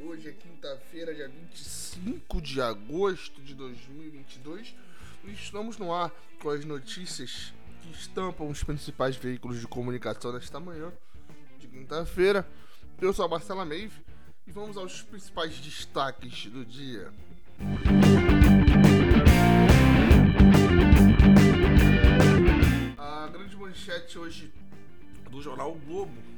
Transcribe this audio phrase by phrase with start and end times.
[0.00, 4.74] Hoje é quinta-feira, dia 25 de agosto de 2022
[5.24, 6.10] e estamos no ar
[6.40, 7.52] com as notícias
[7.82, 10.90] que estampam os principais veículos de comunicação nesta manhã
[11.58, 12.48] de quinta-feira.
[12.98, 14.00] Eu sou a Marcela Meive
[14.46, 17.12] e vamos aos principais destaques do dia.
[22.98, 24.52] A grande manchete hoje
[25.30, 26.32] do jornal o Globo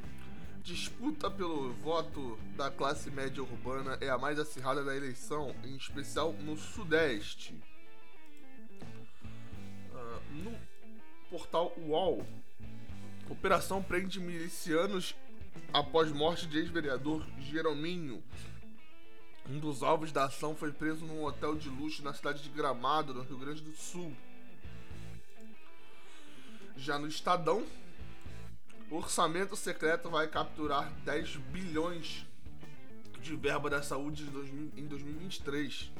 [0.65, 6.33] disputa pelo voto da classe média urbana é a mais acirrada da eleição, em especial
[6.33, 7.53] no Sudeste.
[9.91, 10.57] Uh, no
[11.29, 12.25] portal UOL,
[13.29, 15.15] operação prende milicianos
[15.71, 18.23] após morte de ex-vereador Jerominho.
[19.47, 23.13] Um dos alvos da ação foi preso num hotel de luxo na cidade de Gramado,
[23.13, 24.11] no Rio Grande do Sul.
[26.75, 27.63] Já no Estadão,
[28.89, 32.25] o orçamento secreto vai capturar 10 bilhões
[33.21, 34.23] de verba da saúde
[34.75, 35.91] em 2023.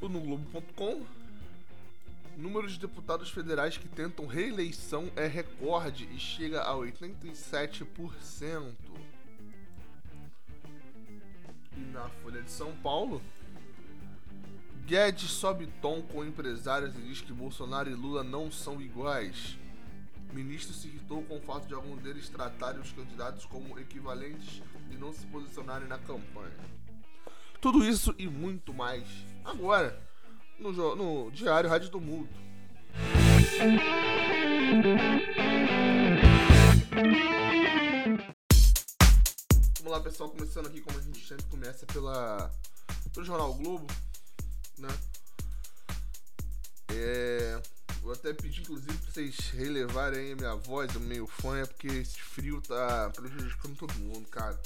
[0.00, 1.04] No Globo.com,
[2.36, 8.74] número de deputados federais que tentam reeleição é recorde e chega a 87%.
[11.92, 13.22] Na Folha de São Paulo,
[14.86, 19.58] Guedes sobe tom com empresários e diz que Bolsonaro e Lula não são iguais.
[20.32, 24.96] Ministro se irritou com o fato de alguns deles tratarem os candidatos como equivalentes e
[24.96, 26.56] não se posicionarem na campanha.
[27.60, 29.06] Tudo isso e muito mais
[29.44, 30.00] agora
[30.58, 32.28] no, no Diário Rádio do Mundo.
[39.90, 42.48] Vamos lá, pessoal, começando aqui como a gente sempre começa pela
[43.12, 43.92] pelo Jornal Globo,
[44.78, 44.88] né?
[46.94, 47.60] É,
[48.00, 52.20] vou até pedir, inclusive, pra vocês relevarem a minha voz, o meio fã, porque esse
[52.20, 54.56] frio tá prejudicando todo mundo, cara.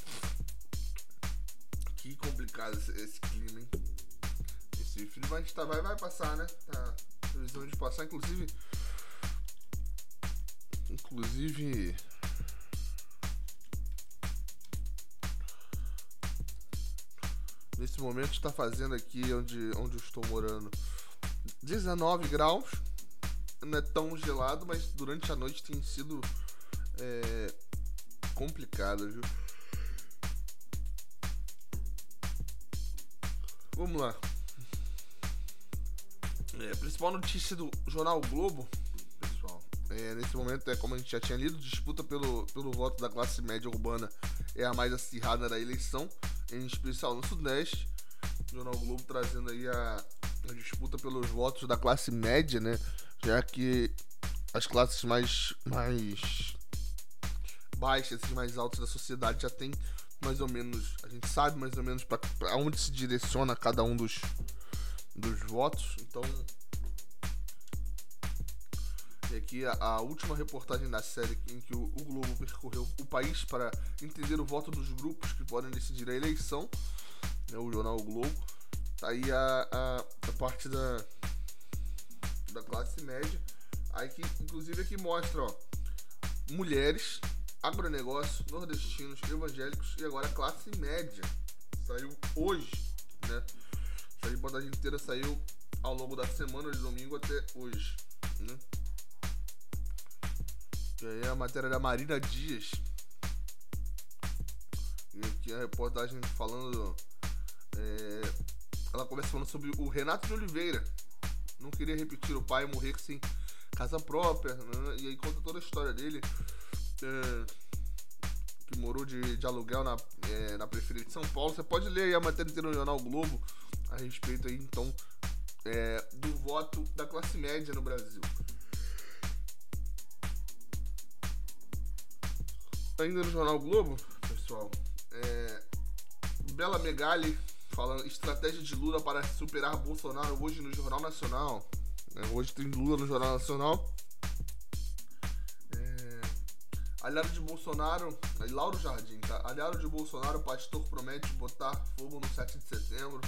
[1.97, 3.69] Que complicado esse, esse clima, hein?
[4.79, 6.47] Esse frio vai, tá, vai, vai passar, né?
[6.71, 6.95] Tá
[7.33, 8.47] previsão de passar, inclusive.
[10.91, 11.97] Inclusive.
[17.79, 20.71] Nesse momento está fazendo aqui onde, onde eu estou morando
[21.63, 22.65] 19 graus.
[23.63, 26.21] Não é tão gelado, mas durante a noite tem sido
[27.01, 27.55] é,
[28.35, 29.23] complicado, viu?
[33.77, 34.15] Vamos lá.
[36.61, 38.69] É, a principal notícia do jornal Globo,
[39.21, 43.03] pessoal, é, nesse momento é como a gente já tinha lido, disputa pelo, pelo voto
[43.03, 44.09] da classe média urbana
[44.55, 46.09] é a mais acirrada da eleição,
[46.53, 47.89] em especial no Sudeste.
[48.53, 50.05] O jornal Globo trazendo aí a,
[50.49, 52.79] a disputa pelos votos da classe média, né?
[53.25, 53.91] Já que
[54.53, 56.55] as classes mais, mais
[57.77, 59.73] baixas e mais altas da sociedade já tem
[60.25, 63.95] mais ou menos, a gente sabe mais ou menos para onde se direciona cada um
[63.95, 64.21] dos,
[65.15, 65.97] dos votos.
[66.01, 66.23] Então,
[69.35, 73.05] e aqui a, a, última reportagem da série em que o, o, Globo percorreu o
[73.05, 73.69] país para
[74.01, 76.71] entender o voto dos grupos que podem decidir a eleição.
[77.51, 78.45] Né, o jornal o Globo.
[78.97, 81.05] Tá aí a, a, a, parte da,
[82.53, 83.41] da classe média.
[83.95, 85.55] Aí que inclusive aqui mostra ó,
[86.53, 87.21] mulheres,
[87.61, 91.25] agronegócio, nordestinos, evangélicos e agora classe média.
[91.85, 92.71] Saiu hoje,
[93.29, 93.45] né?
[94.23, 95.37] Essa reportagem inteira saiu
[95.83, 97.97] ao longo da semana, de domingo até hoje.
[98.39, 98.57] Né?
[101.05, 102.71] E aí a matéria da Marina Dias.
[105.13, 106.97] E aqui a reportagem falando.
[107.77, 108.23] É,
[108.95, 110.83] ela começa falando sobre o Renato de Oliveira.
[111.61, 113.21] Não queria repetir o pai morrer sem
[113.77, 114.55] casa própria.
[114.55, 114.97] Né?
[115.01, 116.23] E aí conta toda a história dele.
[117.03, 117.47] É,
[118.69, 119.99] que morou de, de aluguel na,
[120.31, 121.55] é, na periferia de São Paulo.
[121.55, 123.43] Você pode ler aí a matéria inteira no Jornal Globo
[123.91, 124.91] a respeito aí, então,
[125.67, 128.23] é, do voto da classe média no Brasil.
[132.99, 133.97] Ainda no Jornal Globo,
[134.29, 134.71] pessoal,
[135.11, 135.63] é,
[136.53, 137.37] Bela Megali
[137.71, 141.69] falando estratégia de Lula para superar Bolsonaro hoje no Jornal Nacional.
[142.15, 143.93] É, hoje tem Lula no Jornal Nacional.
[145.77, 146.21] É,
[147.03, 148.17] aliado de Bolsonaro,
[148.51, 149.43] Lauro Jardim, tá?
[149.45, 153.21] Aliado de Bolsonaro, pastor promete botar fogo no 7 de setembro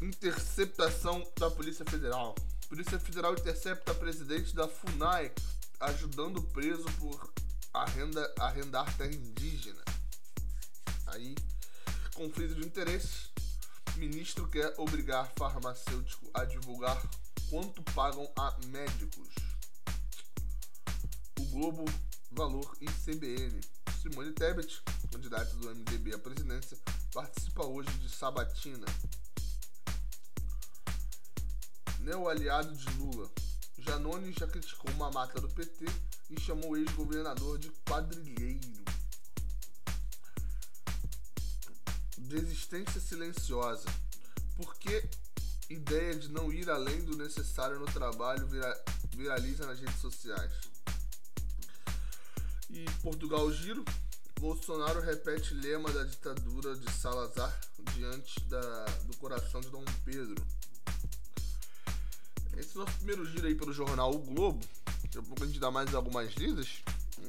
[0.00, 2.34] interceptação da Polícia Federal.
[2.68, 5.32] Polícia Federal intercepta presidente da FUNAI
[5.80, 7.32] ajudando preso por
[7.72, 9.82] arrenda, arrendar terra indígena.
[11.06, 11.34] Aí,
[12.14, 13.30] conflito de interesses.
[13.96, 17.00] Ministro quer obrigar farmacêutico a divulgar
[17.50, 19.28] quanto pagam a médicos.
[21.38, 21.84] O Globo
[22.30, 23.60] Valor e CBN.
[24.00, 24.80] Simone Tebet,
[25.10, 26.78] candidata do MDB à presidência,
[27.12, 28.86] participa hoje de sabatina.
[32.00, 33.28] Neo-aliado de Lula.
[33.78, 35.86] Janone já criticou uma mata do PT
[36.30, 38.84] e chamou o ex-governador de quadrilheiro.
[42.18, 43.88] Desistência silenciosa.
[44.56, 45.08] Por que
[45.70, 48.84] ideia de não ir além do necessário no trabalho vira,
[49.14, 50.52] viraliza nas redes sociais?
[52.70, 53.84] E Portugal Giro.
[54.38, 57.58] Bolsonaro repete lema da ditadura de Salazar
[57.96, 60.46] diante da, do coração de Dom Pedro.
[62.56, 64.64] Esse é o nosso primeiro giro aí pelo jornal O Globo.
[65.18, 66.82] A gente dá mais algumas lidas.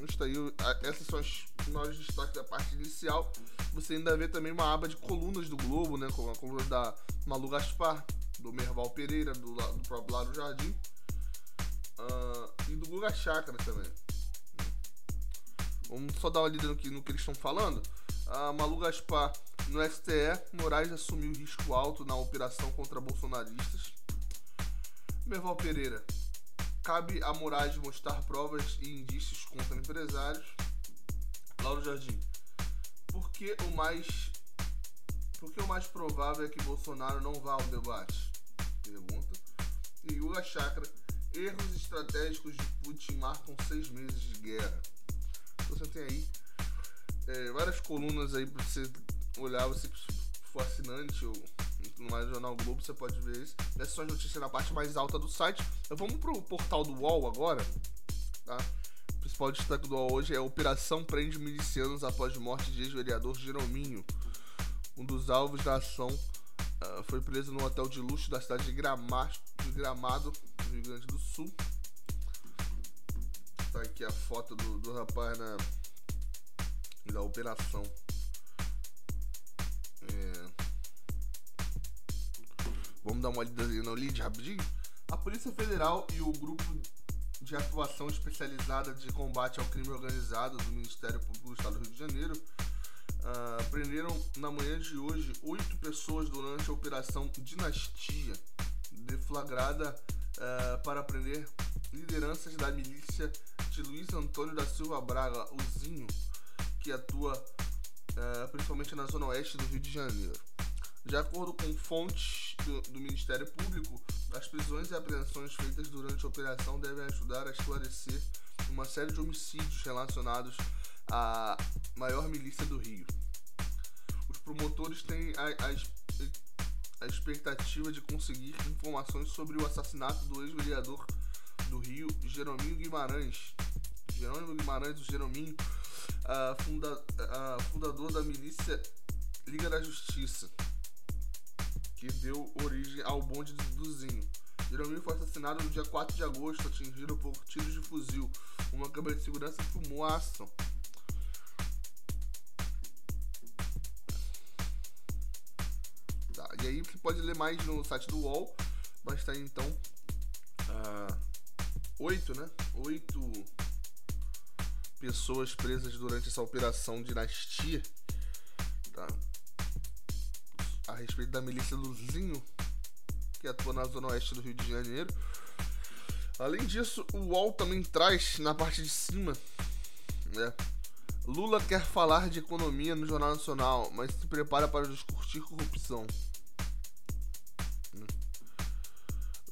[0.08, 0.34] Está aí,
[0.82, 3.32] essas são as maiores destaques da parte inicial.
[3.72, 6.08] Você ainda vê também uma aba de colunas do Globo, né?
[6.12, 6.94] Com a coluna da
[7.26, 8.04] Malu Gaspar,
[8.38, 10.74] do Merval Pereira, do, do próprio Laro Jardim.
[11.98, 13.90] Uh, e do Guga Chakra também.
[15.88, 17.82] Vamos só dar uma lida no que, no que eles estão falando.
[18.26, 19.32] A Malu Gaspar,
[19.68, 23.92] no STE, Moraes assumiu risco alto na operação contra bolsonaristas.
[25.26, 26.04] Merval Pereira,
[26.82, 30.46] cabe a Moraes mostrar provas e indícios contra empresários.
[31.62, 32.18] Lauro Jardim,
[33.08, 34.30] por que o mais
[35.38, 38.30] por que o mais provável é que Bolsonaro não vá ao debate?
[38.82, 39.40] Pergunta.
[40.04, 40.86] E Lula Chakra,
[41.32, 44.82] erros estratégicos de Putin marcam seis meses de guerra.
[45.54, 46.28] Então você tem aí
[47.26, 48.90] é, várias colunas aí para você
[49.38, 49.88] olhar, você
[50.52, 51.34] for assinante ou
[52.00, 53.54] no Jornal Globo, você pode ver isso.
[53.78, 55.62] Essas são as notícias na parte mais alta do site.
[55.90, 57.64] Vamos pro portal do UOL agora,
[58.44, 58.56] tá?
[59.14, 64.04] O principal destaque do UOL hoje é Operação Prende Milicianos após morte de ex-vereador Jerominho.
[64.96, 68.72] Um dos alvos da ação uh, foi preso no hotel de luxo da cidade de,
[68.72, 69.30] Grama
[69.62, 70.32] de Gramado,
[70.64, 71.52] no Rio Grande do Sul.
[73.72, 75.56] Tá aqui a foto do, do rapaz na
[77.12, 77.82] da operação.
[83.04, 84.62] Vamos dar uma olhada no lead rapidinho?
[85.10, 86.64] A Polícia Federal e o Grupo
[87.40, 91.92] de Atuação Especializada de Combate ao Crime Organizado do Ministério Público do Estado do Rio
[91.92, 98.34] de Janeiro uh, prenderam na manhã de hoje oito pessoas durante a Operação Dinastia,
[98.92, 99.98] deflagrada
[100.36, 101.48] uh, para prender
[101.92, 103.32] lideranças da milícia
[103.70, 106.06] de Luiz Antônio da Silva Braga, o Zinho,
[106.80, 110.38] que atua uh, principalmente na zona oeste do Rio de Janeiro.
[111.04, 114.00] De acordo com fontes do, do, Ministério Público,
[114.32, 118.20] as prisões e apreensões feitas durante a operação devem ajudar a esclarecer
[118.68, 120.56] uma série de homicídios relacionados
[121.10, 121.56] à
[121.96, 123.06] maior milícia do Rio.
[124.28, 131.04] Os promotores têm a, a, a expectativa de conseguir informações sobre o assassinato do ex-vereador
[131.68, 133.54] do Rio, Jeromino Guimarães.
[134.20, 138.80] Jerônimo Guimarães, o Jerominho, uh, funda, uh, fundador da milícia
[139.46, 140.50] Liga da Justiça,
[142.00, 144.26] que deu origem ao bonde do Zinho.
[144.70, 148.30] Jerominho foi assassinado no dia 4 de agosto, atingido por tiros de fuzil.
[148.72, 150.50] Uma câmera de segurança filmou a ação.
[156.32, 158.56] Tá, e aí você pode ler mais no site do UOL,
[159.04, 159.68] mas tá então.
[160.70, 161.18] Uh,
[161.98, 162.48] oito, né?
[162.76, 163.20] Oito
[164.98, 167.82] pessoas presas durante essa operação dinastia,
[168.92, 169.06] tá?
[170.90, 172.42] A respeito da milícia Luzinho,
[173.40, 175.08] que atua na zona oeste do Rio de Janeiro.
[176.38, 179.32] Além disso, o UOL também traz na parte de cima,
[180.34, 180.52] né?
[181.26, 186.06] Lula quer falar de economia no Jornal Nacional, mas se prepara para discutir corrupção.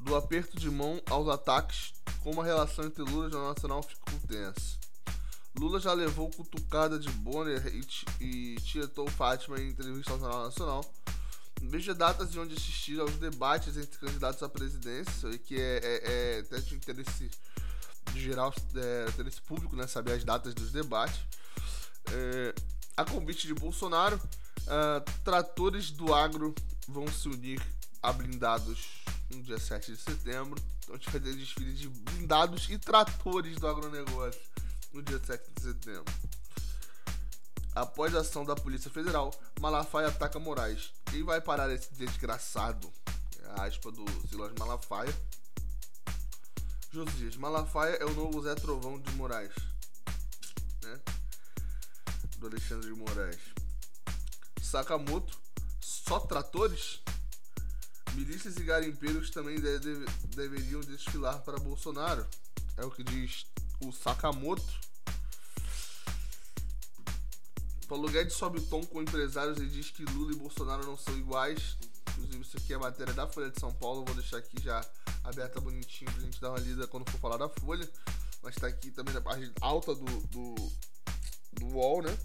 [0.00, 3.83] Do aperto de mão aos ataques, como a relação entre Lula e o Jornal Nacional
[3.83, 4.76] ficou tensa.
[5.57, 7.64] Lula já levou cutucada de Bonner
[8.21, 10.95] e, e tietou Fátima em entrevista ao Jornal Nacional.
[11.62, 16.38] Veja datas de onde assistir aos debates entre candidatos à presidência, que é, é, é
[16.40, 17.30] até de interesse
[18.14, 21.20] geral, é, interesse público, né, saber as datas dos debates.
[22.12, 22.54] É,
[22.96, 26.52] a convite de Bolsonaro, uh, tratores do agro
[26.88, 27.62] vão se unir
[28.02, 30.60] a blindados no dia 7 de setembro.
[30.82, 34.40] Então a gente vai ter desfile de blindados e tratores do agronegócio
[34.92, 36.12] no dia 7 de setembro.
[37.78, 40.92] Após a ação da Polícia Federal, Malafaia ataca Moraes.
[41.04, 42.92] Quem vai parar esse desgraçado?
[43.40, 45.16] É a aspa do Silas Malafaia.
[46.90, 49.54] Josias, Malafaia é o novo Zé Trovão de Moraes.
[50.82, 51.00] Né?
[52.38, 53.38] Do Alexandre de Moraes.
[54.61, 55.40] Sakamoto,
[55.80, 57.00] só tratores?
[58.14, 60.04] Milícias e garimpeiros também de, de,
[60.35, 62.26] deveriam desfilar para Bolsonaro.
[62.76, 63.47] É o que diz
[63.80, 64.88] o Sakamoto.
[67.88, 71.16] Paulo Guedes sobe o tom com empresários e diz que Lula e Bolsonaro não são
[71.16, 71.78] iguais.
[72.11, 74.04] Inclusive, isso aqui é a matéria da Folha de São Paulo.
[74.04, 74.85] Vou deixar aqui já
[75.25, 77.90] aberta bonitinho pra gente dar uma lida quando for falar da Folha.
[78.42, 80.54] Mas tá aqui também na parte alta do, do,
[81.52, 82.16] do UOL, né?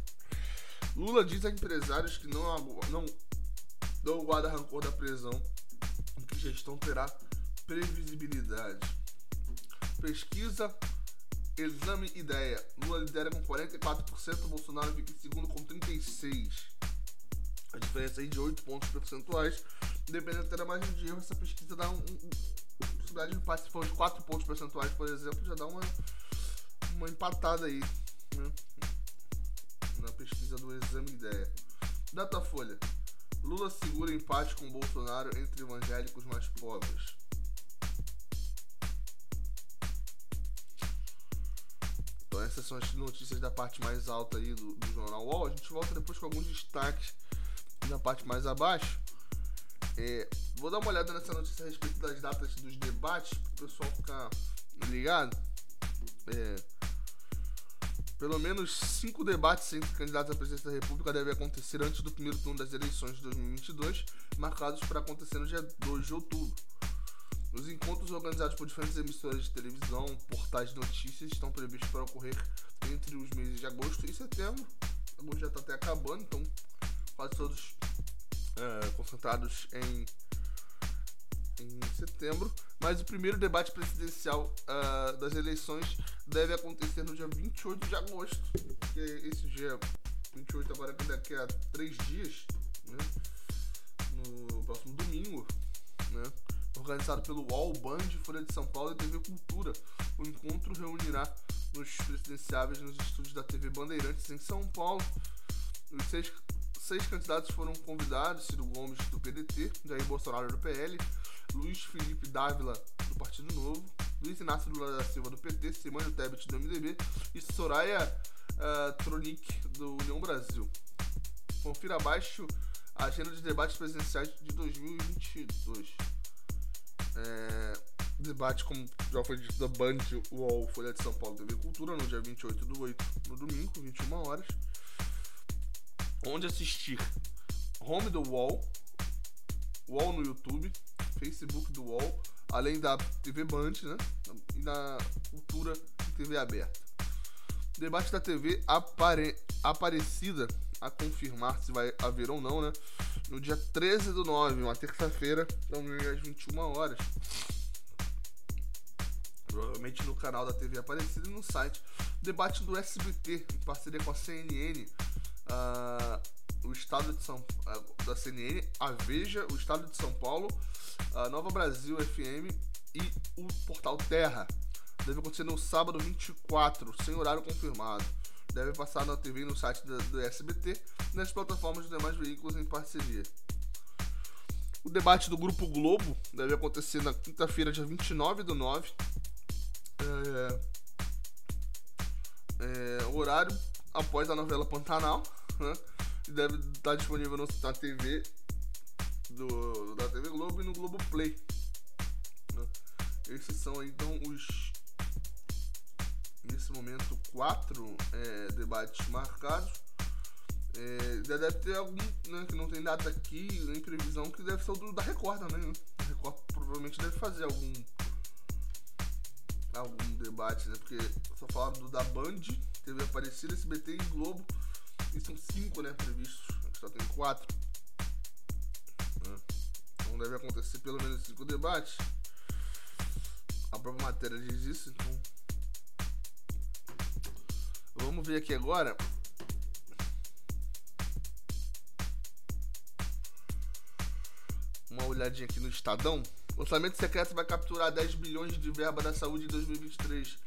[0.97, 3.05] Lula diz a empresários que não, não,
[4.03, 5.31] não guarda rancor da prisão
[6.27, 7.09] que gestão terá
[7.65, 8.79] previsibilidade.
[10.01, 10.75] Pesquisa
[11.57, 12.63] Exame Ideia.
[12.83, 16.51] Lula lidera com 44%, Bolsonaro fica em segundo com 36%.
[17.73, 19.63] A diferença aí de 8 pontos percentuais.
[20.05, 22.29] Dependendo da margem de erro, essa pesquisa dá um, um,
[22.77, 23.63] possibilidade de empate.
[23.63, 25.81] Se for de 4 pontos percentuais, por exemplo, já dá uma,
[26.95, 27.79] uma empatada aí.
[28.35, 28.51] Né?
[29.99, 31.51] Na pesquisa do Exame Ideia.
[32.11, 32.77] Datafolha.
[33.43, 37.15] Lula segura empate com Bolsonaro entre evangélicos mais pobres.
[42.53, 45.47] Essas são as notícias da parte mais alta aí do, do jornal UOL.
[45.47, 47.13] A gente volta depois com alguns destaques
[47.89, 48.99] na parte mais abaixo.
[49.97, 53.67] É, vou dar uma olhada nessa notícia a respeito das datas dos debates para o
[53.67, 54.29] pessoal ficar
[54.87, 55.35] ligado.
[56.27, 56.55] É,
[58.19, 62.37] pelo menos cinco debates entre candidatos à presidência da República devem acontecer antes do primeiro
[62.37, 64.05] turno das eleições de 2022,
[64.37, 66.55] marcados para acontecer no dia 2 de outubro.
[67.53, 72.35] Os encontros organizados por diferentes emissoras de televisão, portais de notícias, estão previstos para ocorrer
[72.91, 74.65] entre os meses de agosto e setembro.
[75.19, 76.43] Agosto já está até acabando, então
[77.15, 77.75] quase todos
[78.55, 80.05] é, concentrados em,
[81.63, 82.51] em setembro.
[82.79, 88.41] Mas o primeiro debate presidencial uh, das eleições deve acontecer no dia 28 de agosto.
[88.93, 89.79] Que é esse dia
[90.33, 92.45] 28 agora que daqui a três dias,
[92.87, 92.97] né?
[94.11, 95.47] No próximo domingo,
[96.11, 96.23] né?
[96.83, 99.71] Organizado pelo UOL, Band, Folha de São Paulo e TV Cultura.
[100.17, 101.23] O encontro reunirá
[101.77, 105.01] os presidenciáveis nos estúdios da TV Bandeirantes em São Paulo.
[105.93, 106.29] Os seis,
[106.77, 110.97] seis candidatos foram convidados: Ciro Gomes do PDT, Jair Bolsonaro do PL,
[111.53, 112.73] Luiz Felipe Dávila,
[113.07, 113.85] do Partido Novo,
[114.21, 116.97] Luiz Inácio Lula da Silva, do PT, Simone Tebet, do MDB
[117.33, 118.13] e Soraya
[118.55, 120.69] uh, Tronic, do União Brasil.
[121.63, 122.45] Confira abaixo
[122.95, 126.12] a agenda de debates presidenciais de 2022.
[127.15, 127.73] É,
[128.19, 129.97] debate, como já foi dito, da Band,
[130.31, 134.13] UOL, Folha de São Paulo, TV Cultura, no dia 28 do 8, no domingo, 21
[134.13, 134.47] horas.
[136.25, 136.97] Onde assistir?
[137.79, 138.63] Home do UOL,
[139.87, 140.71] UOL no YouTube,
[141.19, 143.97] Facebook do UOL, além da TV Band, né?
[144.55, 144.97] E na
[145.29, 145.73] Cultura
[146.15, 146.79] TV aberta.
[147.77, 149.35] Debate da TV apare...
[149.63, 150.45] Aparecida
[150.83, 152.73] a confirmar se vai haver ou não, né?
[153.29, 156.99] No dia 13 do 9, uma terça-feira, também às 21 horas.
[159.47, 161.81] Provavelmente no canal da TV Aparecida e no site.
[162.21, 164.83] Debate do SBT, em parceria com a CNN.
[164.83, 164.87] Uh,
[165.49, 166.21] ah,
[166.63, 170.47] o estado de São uh, da CNN, a Veja, o estado de São Paulo,
[171.15, 172.53] a Nova Brasil FM
[172.93, 173.01] e
[173.37, 174.47] o portal Terra.
[175.05, 178.03] Deve acontecer no sábado 24, sem horário confirmado.
[178.53, 180.79] Deve passar na TV no site do, do SBT
[181.13, 183.23] nas plataformas dos demais veículos em parceria.
[184.83, 188.91] O debate do Grupo Globo deve acontecer na quinta-feira, dia 29 do 9.
[189.99, 190.59] É,
[192.59, 193.57] é, horário
[193.93, 195.23] após a novela Pantanal.
[195.59, 195.73] Né?
[196.27, 198.23] E deve estar disponível no, na TV
[199.31, 201.37] do, da TV Globo e no Globo Play.
[202.53, 202.67] Né?
[203.29, 204.72] Esses são então os
[206.51, 209.71] nesse momento quatro é, debates marcados.
[210.75, 214.63] É, já deve ter algum, né, que não tem data aqui, nem previsão, que deve
[214.63, 215.73] ser o do, da Record também, né?
[215.99, 217.73] A Record provavelmente deve fazer algum
[219.73, 220.75] algum debate, né?
[220.77, 220.97] Porque
[221.37, 222.41] só falaram do da Band,
[222.83, 224.45] TV Aparecida, SBT e Globo.
[225.13, 226.47] E são cinco, né, previstos.
[226.79, 227.47] Só tem quatro.
[230.01, 231.97] Então deve acontecer pelo menos cinco debates.
[233.71, 235.32] A própria matéria diz isso, então.
[237.95, 238.95] Vamos ver aqui agora.
[244.89, 246.21] Uma olhadinha aqui no Estadão.
[246.55, 250.37] Orçamento secreto vai capturar 10 bilhões de verba da saúde em 2023.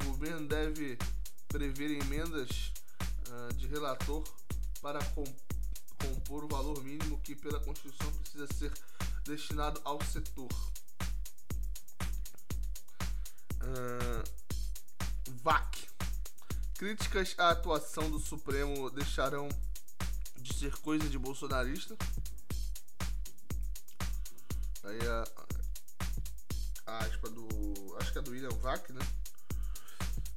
[0.00, 0.98] O governo deve
[1.48, 2.72] prever emendas
[3.28, 4.24] uh, de relator
[4.82, 8.72] para compor o valor mínimo que, pela Constituição, precisa ser
[9.24, 10.48] destinado ao setor.
[13.62, 14.24] Uh,
[15.42, 15.83] VAC.
[16.76, 19.48] Críticas à atuação do Supremo deixarão
[20.36, 21.96] de ser coisa de bolsonarista.
[24.82, 25.24] Aí a,
[26.86, 27.46] a aspa do.
[27.98, 29.00] Acho que é do William Vac, né?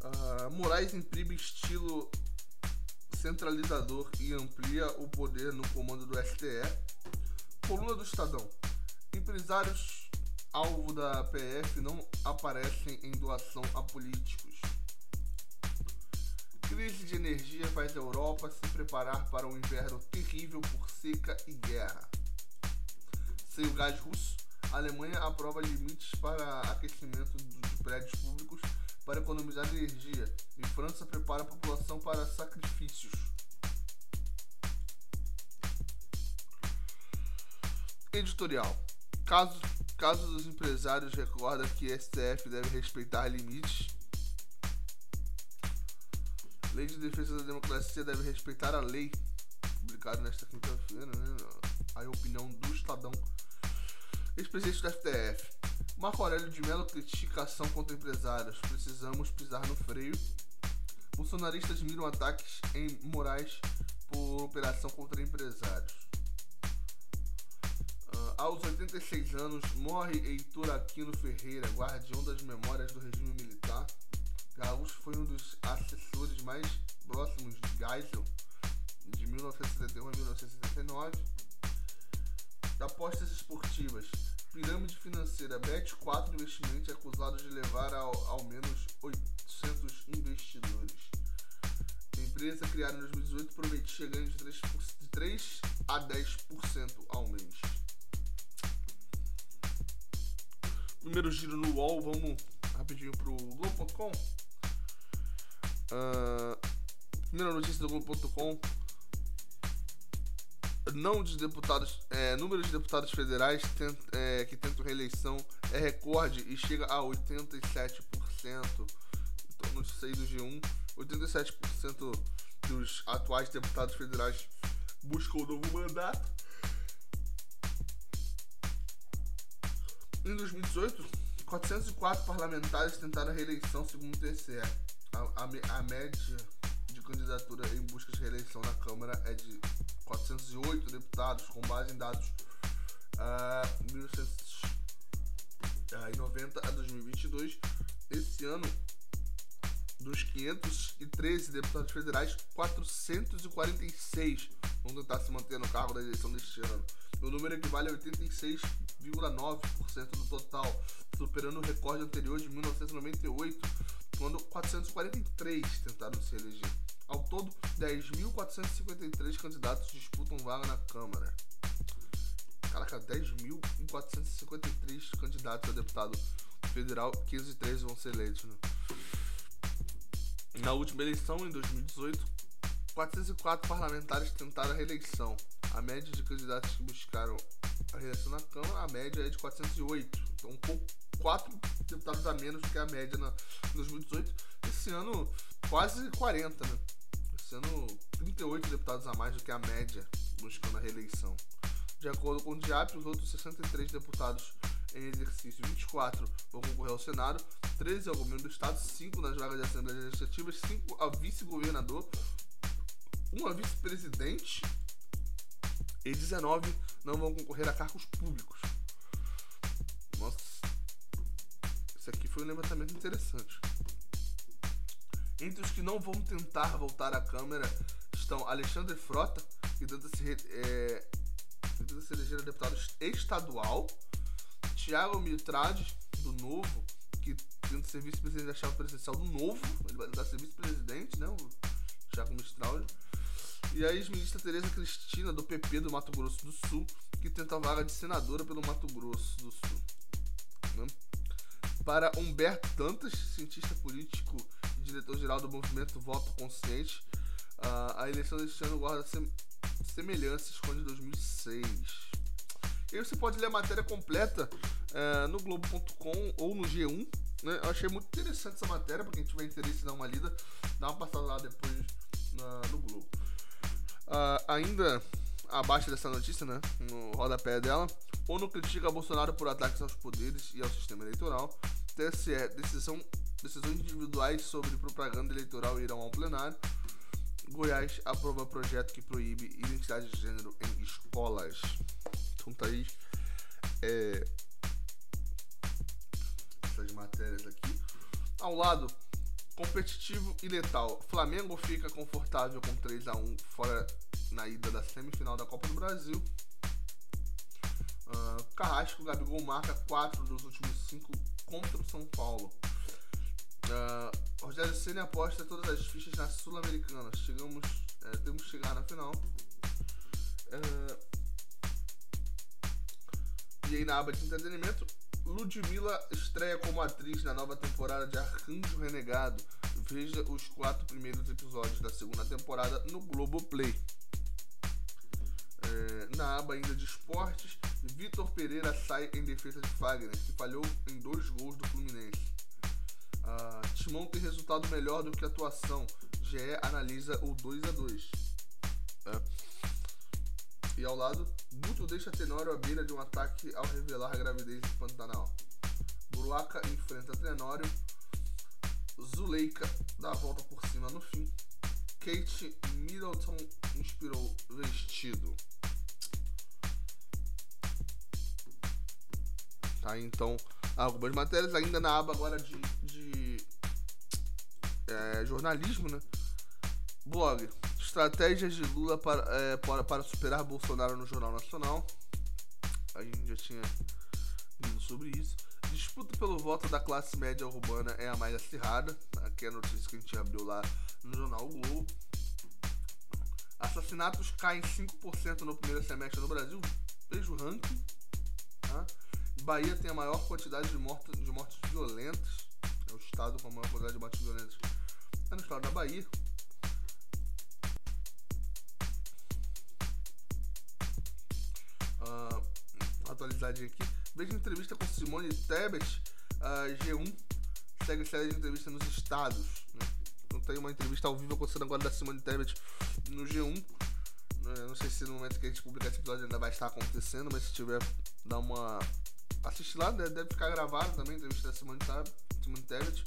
[0.01, 2.10] Uh, Moraes imprime estilo
[3.20, 6.62] centralizador e amplia o poder no comando do STE.
[7.67, 8.50] Coluna do Estadão.
[9.13, 10.08] Empresários
[10.53, 14.56] alvo da PF não aparecem em doação a políticos.
[16.77, 21.53] Crise de energia faz a Europa se preparar para um inverno terrível por seca e
[21.53, 22.07] guerra.
[23.50, 24.38] Sem o gás russo,
[24.72, 28.62] a Alemanha aprova limites para aquecimento de prédios públicos
[29.03, 33.13] para economizar energia e França prepara a população para sacrifícios.
[38.13, 38.77] Editorial.
[39.25, 39.60] Caso,
[39.98, 43.96] caso dos empresários recorda que STF deve respeitar limites.
[46.77, 49.12] Lei de Defesa da Democracia deve respeitar a lei.
[49.79, 51.38] Publicado nesta quinta-feira, né?
[51.96, 53.12] A opinião do Estadão.
[54.38, 55.50] Ex-presidente do STF.
[55.98, 58.60] Marco Aurélio de Mello critica ação contra empresários.
[58.60, 60.13] Precisamos pisar no freio.
[61.15, 63.60] Bolsonaristas miram ataques em Moraes
[64.12, 65.96] por operação contra empresários.
[68.13, 73.88] Uh, aos 86 anos, morre Heitor Aquino Ferreira, guardião das memórias do regime militar.
[74.57, 76.65] Gaúcho foi um dos assessores mais
[77.07, 78.25] próximos de Geisel,
[79.15, 81.11] de 1971 a 1979.
[82.79, 84.05] Apostas esportivas.
[84.51, 91.11] Pirâmide financeira Bet4 Investimentos é acusado de levar ao, ao menos 800 investidores.
[92.17, 94.55] Empresa criada em 2018 prometia ganhos de 3,
[94.99, 97.61] de 3 a 10% ao mês.
[100.99, 102.37] Primeiro giro no UOL, vamos
[102.75, 104.11] rapidinho pro Globo.com.
[107.29, 108.60] Primeira notícia do Globo.com
[110.94, 115.38] não de deputados, é, número de deputados federais tent, é, que tentam reeleição
[115.72, 118.02] é recorde e chega a 87%.
[118.43, 120.62] Então, não sei do G1,
[120.97, 122.19] 87%
[122.67, 124.47] dos atuais deputados federais
[125.04, 126.28] buscam um novo mandato.
[130.26, 131.06] Em 2018,
[131.45, 134.62] 404 parlamentares tentaram reeleição, segundo o TCE.
[135.17, 135.49] A, a,
[135.80, 136.38] a média
[136.93, 139.60] de candidatura em busca de reeleição na Câmara é de
[140.06, 142.32] 408 deputados, com base em dados
[143.17, 147.58] uh, 1990 a 2022.
[148.12, 148.71] Esse ano,
[150.01, 154.49] dos 513 deputados federais, 446
[154.84, 156.86] vão tentar se manter no cargo da eleição deste ano.
[157.21, 160.84] O número equivale a 86,9% do total,
[161.17, 163.60] superando o recorde anterior de 1998,
[164.17, 166.69] quando 443 tentaram se eleger.
[167.08, 167.49] Ao todo,
[167.80, 171.34] 10.453 candidatos disputam vaga na Câmara.
[172.71, 176.19] Caraca, 10.453 candidatos a deputado
[176.73, 178.43] federal, 513 vão ser eleitos.
[178.43, 178.56] Né?
[180.60, 182.37] Na última eleição, em 2018,
[182.97, 185.38] 404 parlamentares tentaram a reeleição.
[185.75, 187.38] A média de candidatos que buscaram
[187.93, 190.19] a reeleição na Câmara, a média é de 408.
[190.33, 190.83] Então, um pouco,
[191.19, 193.31] 4 deputados a menos do que a média na
[193.75, 194.33] 2018.
[194.67, 195.31] Esse ano,
[195.69, 196.79] quase 40, né?
[197.47, 197.86] sendo
[198.17, 200.03] 38 deputados a mais do que a média
[200.41, 201.38] buscando a reeleição.
[201.99, 204.53] De acordo com o DIAP, os outros 63 deputados
[204.95, 207.43] em exercício, 24 vão concorrer ao Senado,
[207.77, 212.10] 13 ao governo do Estado, 5 nas vagas de Assembleia Legislativa, 5 a vice-governador,
[213.41, 214.62] 1 a vice-presidente
[216.04, 216.73] e 19
[217.04, 218.60] não vão concorrer a cargos públicos.
[220.17, 220.38] Nossa,
[222.00, 223.60] isso aqui foi um levantamento interessante.
[225.39, 227.69] Entre os que não vão tentar voltar à Câmara
[228.15, 229.43] estão Alexandre Frota,
[229.78, 231.08] que tenta se, é,
[231.78, 233.86] tenta se eleger deputado estadual,
[234.76, 236.84] Tiago Mitrade, do Novo,
[237.21, 237.36] que
[237.69, 241.28] tenta ser vice-presidente da chave presidencial do Novo, ele vai tentar ser vice-presidente, né?
[241.28, 241.38] O
[242.12, 242.86] Tiago Mitrade.
[243.77, 246.83] E a ex-ministra Tereza Cristina, do PP do Mato Grosso do Sul,
[247.21, 249.81] que tenta a vaga de senadora pelo Mato Grosso do Sul.
[250.73, 250.87] Né?
[251.85, 254.35] Para Humberto Dantas, cientista político
[254.77, 257.03] diretor-geral do movimento Voto Consciente,
[257.95, 259.31] a eleição deste ano guarda sem,
[259.93, 261.67] semelhanças com a de 2006.
[262.91, 264.49] E aí você pode ler a matéria completa
[264.89, 267.07] uh, no Globo.com ou no G1.
[267.43, 267.59] Né?
[267.61, 270.35] Eu achei muito interessante essa matéria, para quem tiver interesse em dar uma lida,
[270.79, 271.85] dá uma passada lá depois
[272.33, 273.07] na, no Globo.
[274.08, 275.02] Uh, ainda
[275.50, 277.88] abaixo dessa notícia, né, no rodapé dela,
[278.28, 281.58] ONU critica Bolsonaro por ataques aos poderes e ao sistema eleitoral.
[281.96, 283.02] TSE, decisão
[283.41, 286.58] Decisões individuais sobre propaganda eleitoral irão ao plenário.
[287.50, 291.62] Goiás aprova projeto que proíbe identidade de gênero em escolas.
[292.34, 292.86] Então tá aí
[293.84, 294.28] é,
[296.63, 297.80] essas matérias aqui.
[298.39, 298.88] Ao lado,
[299.58, 301.02] competitivo e letal.
[301.10, 303.86] Flamengo fica confortável com 3 a 1 fora
[304.32, 306.24] na ida da semifinal da Copa do Brasil.
[308.06, 311.12] Uh, Carrasco, Gabigol marca 4 dos últimos 5
[311.48, 312.54] contra o São Paulo.
[313.65, 317.10] Uh, Rogério Senna aposta todas as fichas na Sul-Americana.
[317.26, 317.63] Chegamos,
[318.06, 319.12] é, temos que chegar na final.
[320.54, 321.17] Uh,
[323.70, 324.86] e aí na aba de entretenimento,
[325.27, 329.43] Ludmilla estreia como atriz na nova temporada de Arcanjo Renegado.
[329.89, 333.75] Veja os quatro primeiros episódios da segunda temporada no Globoplay.
[335.63, 337.57] É, na aba ainda de esportes,
[337.95, 342.25] Vitor Pereira sai em defesa de Fagner, que falhou em dois gols do Fluminense.
[343.23, 345.85] Ah, Timão tem resultado melhor do que atuação.
[346.23, 348.11] GE analisa o 2 a 2
[349.07, 349.21] é.
[350.77, 351.27] E ao lado,
[351.60, 355.34] Guto deixa Tenório à beira de um ataque ao revelar a gravidez de Pantanal.
[356.12, 357.70] Buruaca enfrenta Tenório.
[359.15, 361.32] Zuleika dá a volta por cima no fim.
[362.00, 363.38] Kate Middleton
[363.76, 365.36] inspirou vestido.
[369.82, 370.38] Tá, então,
[370.76, 373.38] algumas matérias ainda na aba agora de, de
[374.88, 376.00] é, jornalismo, né?
[377.06, 377.50] Blog.
[377.97, 381.83] Estratégias de Lula para, é, para, para superar Bolsonaro no Jornal Nacional.
[382.93, 383.62] A gente já tinha
[384.63, 385.36] lido sobre isso.
[385.71, 388.95] Disputa pelo voto da classe média urbana é a mais acirrada.
[389.23, 390.62] Aqui é a notícia que a gente abriu lá
[391.03, 391.88] no jornal Globo.
[393.60, 396.62] Assassinatos caem 5% no primeiro semestre no Brasil.
[397.10, 397.83] Veja o ranking.
[398.62, 398.86] Tá?
[399.41, 402.47] Bahia tem a maior quantidade de mortes, de mortes violentas.
[402.91, 404.55] É o estado com a maior quantidade de mortes violentas.
[405.31, 406.05] É no estado da Bahia.
[412.08, 413.89] Uh, atualizadinha aqui.
[414.15, 416.02] Veja entrevista com Simone Tebet,
[416.41, 417.13] uh, G1
[417.88, 419.46] segue série de entrevista nos estados.
[419.74, 419.88] Né?
[420.26, 422.54] Então tem uma entrevista ao vivo acontecendo agora da Simone Tebet
[423.10, 423.63] no G1.
[424.46, 426.67] É, não sei se no momento que a gente publicar esse episódio ainda vai estar
[426.67, 427.80] acontecendo, mas se tiver,
[428.26, 428.80] dá uma.
[429.43, 432.06] Assiste lá, deve ficar gravado também a entrevista da Simone, Tab,
[432.43, 433.04] Simone Tebet.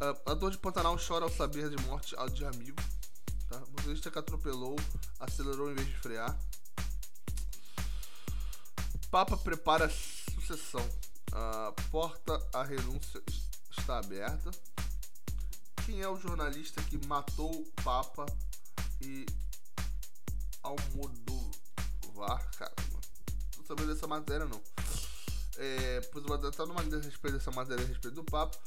[0.00, 2.82] Uh, a dor de Pantanal chora ao saber de morte de amigo.
[3.50, 3.58] Tá?
[3.60, 4.76] Motorista que atropelou
[5.20, 6.38] acelerou em vez de frear.
[9.14, 10.84] Papa prepara sucessão.
[11.30, 13.22] A porta à renúncia
[13.70, 14.50] está aberta.
[15.86, 18.26] Quem é o jornalista que matou o Papa
[19.00, 19.24] e
[20.64, 22.50] Almodovar?
[22.58, 23.00] Caramba,
[23.56, 24.60] não sabendo dessa matéria não.
[25.58, 28.58] É, pois vou estar numa a respeito dessa matéria a respeito do Papa.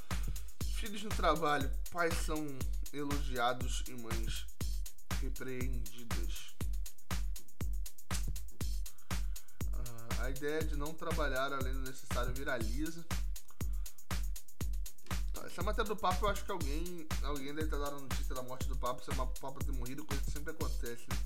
[0.77, 2.47] Filhos no trabalho, pais são
[2.93, 4.45] elogiados e mães
[5.21, 6.16] repreendidas.
[10.37, 13.03] Ideia de não trabalhar além do necessário viraliza.
[15.45, 18.43] Essa matéria do Papa, eu acho que alguém, alguém deve ter dado a notícia da
[18.43, 21.17] morte do Papa, se o Papa ter morrido, coisa que sempre acontece, né?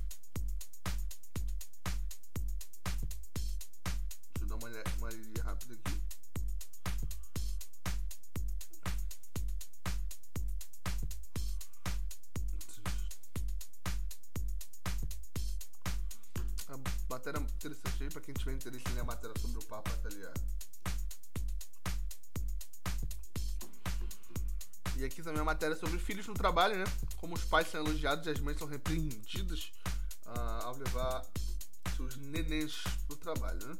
[18.32, 20.40] Quem tiver interesse em ler a matéria sobre o Papa, tá ligado?
[24.96, 26.84] E aqui também a matéria sobre filhos no trabalho, né?
[27.16, 29.72] Como os pais são elogiados e as mães são repreendidas
[30.26, 31.26] uh, ao levar
[31.96, 33.78] seus nenéns pro trabalho, né?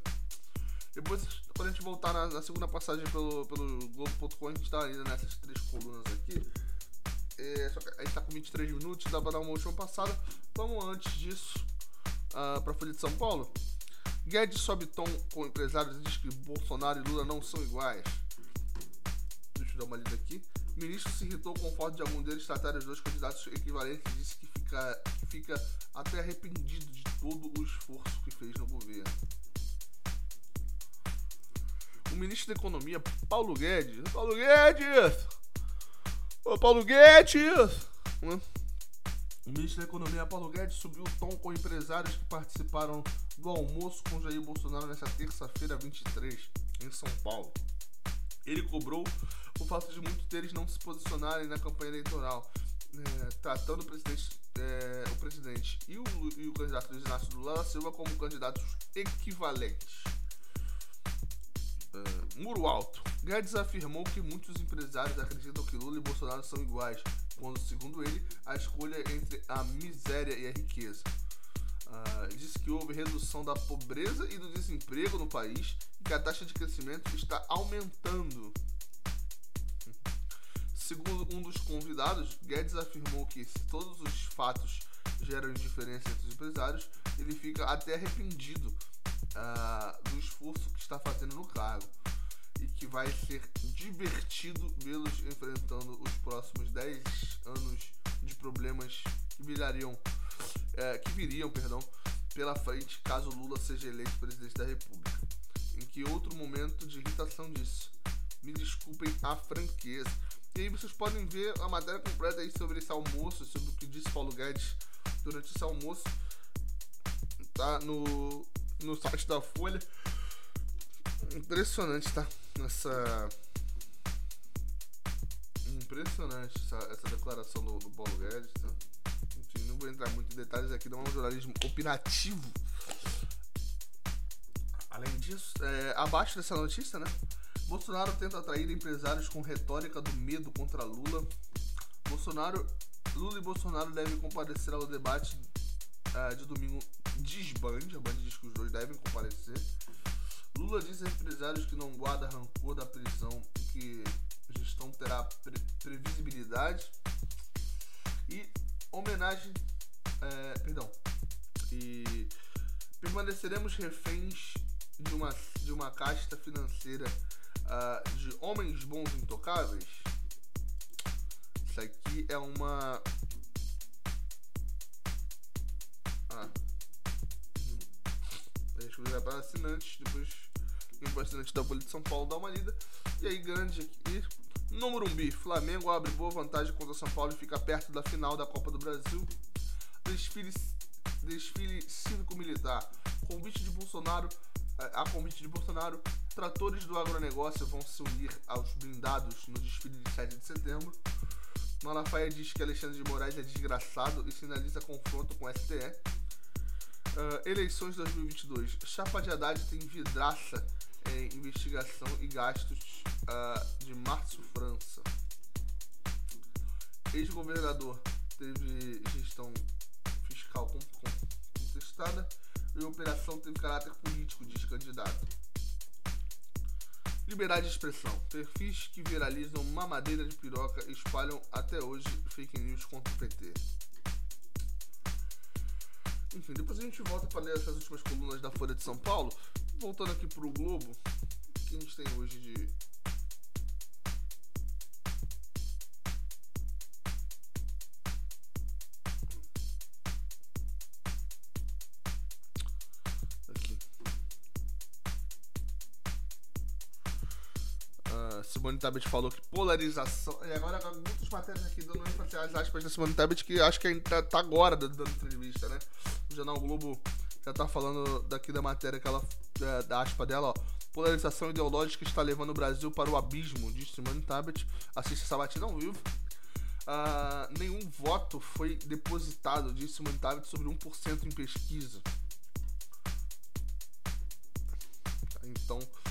[0.94, 1.22] Depois,
[1.56, 5.04] quando a gente voltar na, na segunda passagem pelo, pelo Globo.com, a gente tá ainda
[5.04, 6.42] nessas três colunas aqui.
[7.38, 10.18] É, só que a gente tá com 23 minutos, dá pra dar uma última passada.
[10.54, 11.64] Vamos antes disso
[12.34, 13.50] uh, pra Folha de São Paulo.
[14.26, 18.02] Guedes sobe tom com empresários e diz que Bolsonaro e Lula não são iguais.
[19.58, 20.42] Deixa eu dar uma lida aqui.
[20.76, 24.12] O ministro se irritou com o fato de algum deles tratar os dois candidatos equivalentes
[24.12, 29.04] e disse que fica, fica até arrependido de todo o esforço que fez no governo.
[32.12, 34.02] O ministro da Economia, Paulo Guedes.
[34.12, 35.26] Paulo Guedes!
[36.44, 37.86] Ô Paulo Guedes!
[38.22, 38.38] Hum?
[39.46, 43.02] O ministro da Economia, Paulo Guedes, subiu o tom com empresários que participaram
[43.42, 46.38] do almoço com Jair Bolsonaro nesta terça-feira 23,
[46.80, 47.52] em São Paulo.
[48.46, 49.04] Ele cobrou
[49.60, 52.48] o fato de muitos deles não se posicionarem na campanha eleitoral,
[52.94, 56.04] é, tratando o presidente, é, o presidente e o,
[56.36, 58.62] e o candidato Luiz Inácio Lula da Silva como candidatos
[58.94, 60.04] equivalentes.
[61.94, 63.02] É, Muro Alto.
[63.24, 67.02] Guedes afirmou que muitos empresários acreditam que Lula e Bolsonaro são iguais,
[67.36, 71.02] quando, segundo ele, a escolha é entre a miséria e a riqueza.
[71.92, 76.46] Uh, disse que houve redução da pobreza e do desemprego no país que a taxa
[76.46, 78.52] de crescimento está aumentando.
[80.74, 84.80] Segundo um dos convidados, Guedes afirmou que se todos os fatos
[85.22, 91.34] geram indiferença entre os empresários, ele fica até arrependido uh, do esforço que está fazendo
[91.34, 91.88] no cargo
[92.60, 93.42] e que vai ser
[93.74, 97.02] divertido vê-los enfrentando os próximos 10
[97.46, 99.98] anos de problemas que virariam,
[100.44, 101.80] uh, que viriam, perdão,
[102.34, 105.20] pela frente caso Lula seja eleito presidente da República.
[105.76, 107.90] Em que outro momento de irritação disso?
[108.42, 110.10] Me desculpem a franqueza.
[110.54, 113.86] E aí vocês podem ver a matéria completa aí sobre esse almoço, sobre o que
[113.86, 114.74] disse Paulo Guedes
[115.22, 116.04] durante esse almoço.
[117.54, 118.46] Tá no,
[118.82, 119.80] no site da Folha.
[121.34, 122.26] Impressionante, tá?
[122.64, 123.28] Essa.
[125.68, 128.68] Impressionante essa, essa declaração do, do Paulo Guedes, tá?
[129.82, 132.40] Vou entrar muito em detalhes aqui, não é um jornalismo opinativo.
[134.88, 137.06] Além disso, é, abaixo dessa notícia, né?
[137.66, 141.26] Bolsonaro tenta atrair empresários com retórica do medo contra Lula.
[142.08, 142.64] Bolsonaro,
[143.16, 145.36] Lula e Bolsonaro devem comparecer ao debate
[146.14, 146.78] uh, de domingo
[147.16, 147.96] desbande.
[147.96, 149.60] A Band diz que os dois devem comparecer.
[150.56, 154.04] Lula diz a empresários que não guarda rancor da prisão e que
[154.48, 156.88] a gestão terá pre previsibilidade.
[158.28, 158.48] E
[158.92, 159.52] homenagem.
[160.20, 160.90] É, perdão.
[161.72, 162.28] E
[163.00, 164.54] permaneceremos reféns
[165.00, 169.86] de uma, de uma casta financeira uh, de Homens Bons Intocáveis.
[171.68, 173.02] Isso aqui é uma.
[176.30, 176.48] Ah.
[178.76, 180.28] Deixa eu ver para assinantes, depois
[181.12, 182.74] for assinante da Folha de São Paulo dá uma lida.
[183.20, 184.24] E aí, grande aqui.
[184.72, 188.46] No Morumbi, Flamengo abre boa vantagem contra São Paulo e fica perto da final da
[188.46, 189.26] Copa do Brasil.
[190.04, 190.52] Desfile,
[191.22, 192.90] desfile cívico-militar.
[193.28, 194.28] Convite de Bolsonaro
[194.94, 196.00] a convite de Bolsonaro,
[196.34, 200.92] tratores do agronegócio vão se unir aos blindados no desfile de 7 de setembro.
[201.84, 205.76] Malafaia diz que Alexandre de Moraes é desgraçado e sinaliza confronto com o STE.
[207.14, 208.78] Uh, eleições 2022.
[208.84, 210.64] Chapa de Haddad tem vidraça
[211.10, 215.02] em investigação e gastos uh, de Márcio França.
[217.14, 218.00] Ex-governador
[218.38, 219.52] teve gestão
[220.28, 222.26] fiscal contestada
[222.74, 225.26] e a operação teve caráter político, diz candidato.
[227.28, 228.12] Liberdade de expressão.
[228.30, 233.52] Perfis que viralizam mamadeira de piroca espalham até hoje fake news contra o PT.
[236.34, 239.32] Enfim, depois a gente volta para ler essas últimas colunas da Folha de São Paulo.
[239.78, 242.68] Voltando aqui para o Globo, o que a gente tem hoje de
[258.52, 260.38] Simone Tabet falou que polarização.
[260.44, 263.88] E agora muitas matérias aqui dando ênfase às aspas da Simone Tabet que acho que
[263.88, 265.78] ainda tá agora dando entrevista, né?
[266.30, 267.00] O Jornal Globo
[267.44, 269.22] já tá falando daqui da matéria que ela.
[269.58, 270.54] Da, da aspa dela, ó.
[270.92, 274.66] Polarização ideológica está levando o Brasil para o abismo, diz Simone Tabet.
[274.94, 275.98] Essa batida ao vivo.
[276.82, 282.02] Uh, nenhum voto foi depositado, disse Simone Tabet, sobre 1% em pesquisa.
[285.44, 286.01] Então, uh, outros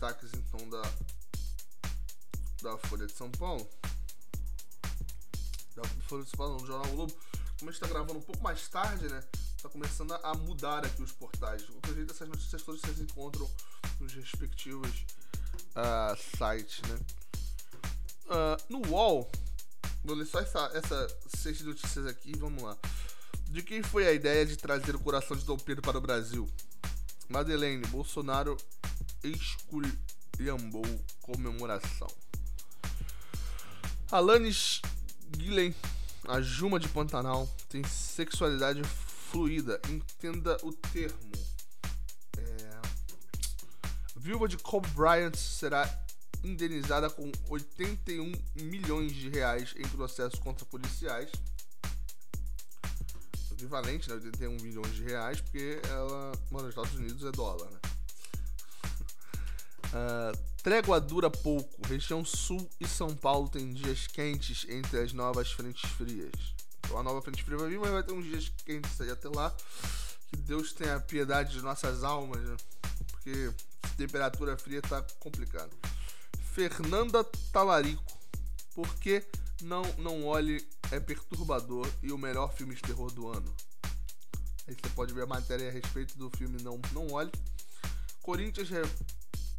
[0.00, 0.82] destaques então da
[2.62, 3.68] da Folha de São Paulo.
[5.76, 7.12] Da Folha de São Paulo, no Jornal Globo.
[7.58, 9.22] Como a gente está gravando um pouco mais tarde, né?
[9.62, 11.62] Tá começando a mudar aqui os portais.
[11.62, 13.50] De qualquer jeito, essas notícias todas vocês encontram
[13.98, 15.06] nos respectivos
[15.76, 16.98] uh, sites, né?
[18.26, 19.30] Uh, no UOL,
[20.04, 22.76] vou ler só essa, essa seis notícias aqui, vamos lá.
[23.48, 26.48] De quem foi a ideia de trazer o coração de Dom Pedro para o Brasil?
[27.28, 28.56] Madeleine, Bolsonaro
[29.22, 30.84] esculhambou
[31.22, 32.08] comemoração.
[34.10, 34.82] Alanis
[35.30, 35.74] Guilhem,
[36.26, 39.80] a Juma de Pantanal, tem sexualidade fluida.
[39.88, 41.32] Entenda o termo.
[42.36, 42.80] É...
[44.16, 45.88] Viúva de Kobe Bryant será
[46.42, 51.30] indenizada com 81 milhões de reais em processos contra policiais.
[53.52, 54.14] Equivalente, né?
[54.14, 57.89] 81 milhões de reais, porque ela, mano, nos Estados Unidos é dólar, né?
[59.90, 61.86] Uh, trégua dura pouco.
[61.86, 66.32] Região Sul e São Paulo tem dias quentes entre as novas frentes frias.
[66.78, 69.28] Então a nova frente fria vai vir, mas vai ter uns dias quentes aí até
[69.28, 69.54] lá.
[70.28, 72.56] Que Deus tenha piedade de nossas almas, né?
[73.10, 73.52] Porque
[73.96, 75.70] temperatura fria tá complicado.
[76.52, 78.02] Fernanda Talarico.
[78.74, 79.24] Por que
[79.62, 83.54] não, não olhe é perturbador e o melhor filme de terror do ano?
[84.66, 87.32] Aí você pode ver a matéria a respeito do filme Não, não Olhe.
[88.22, 88.68] Corinthians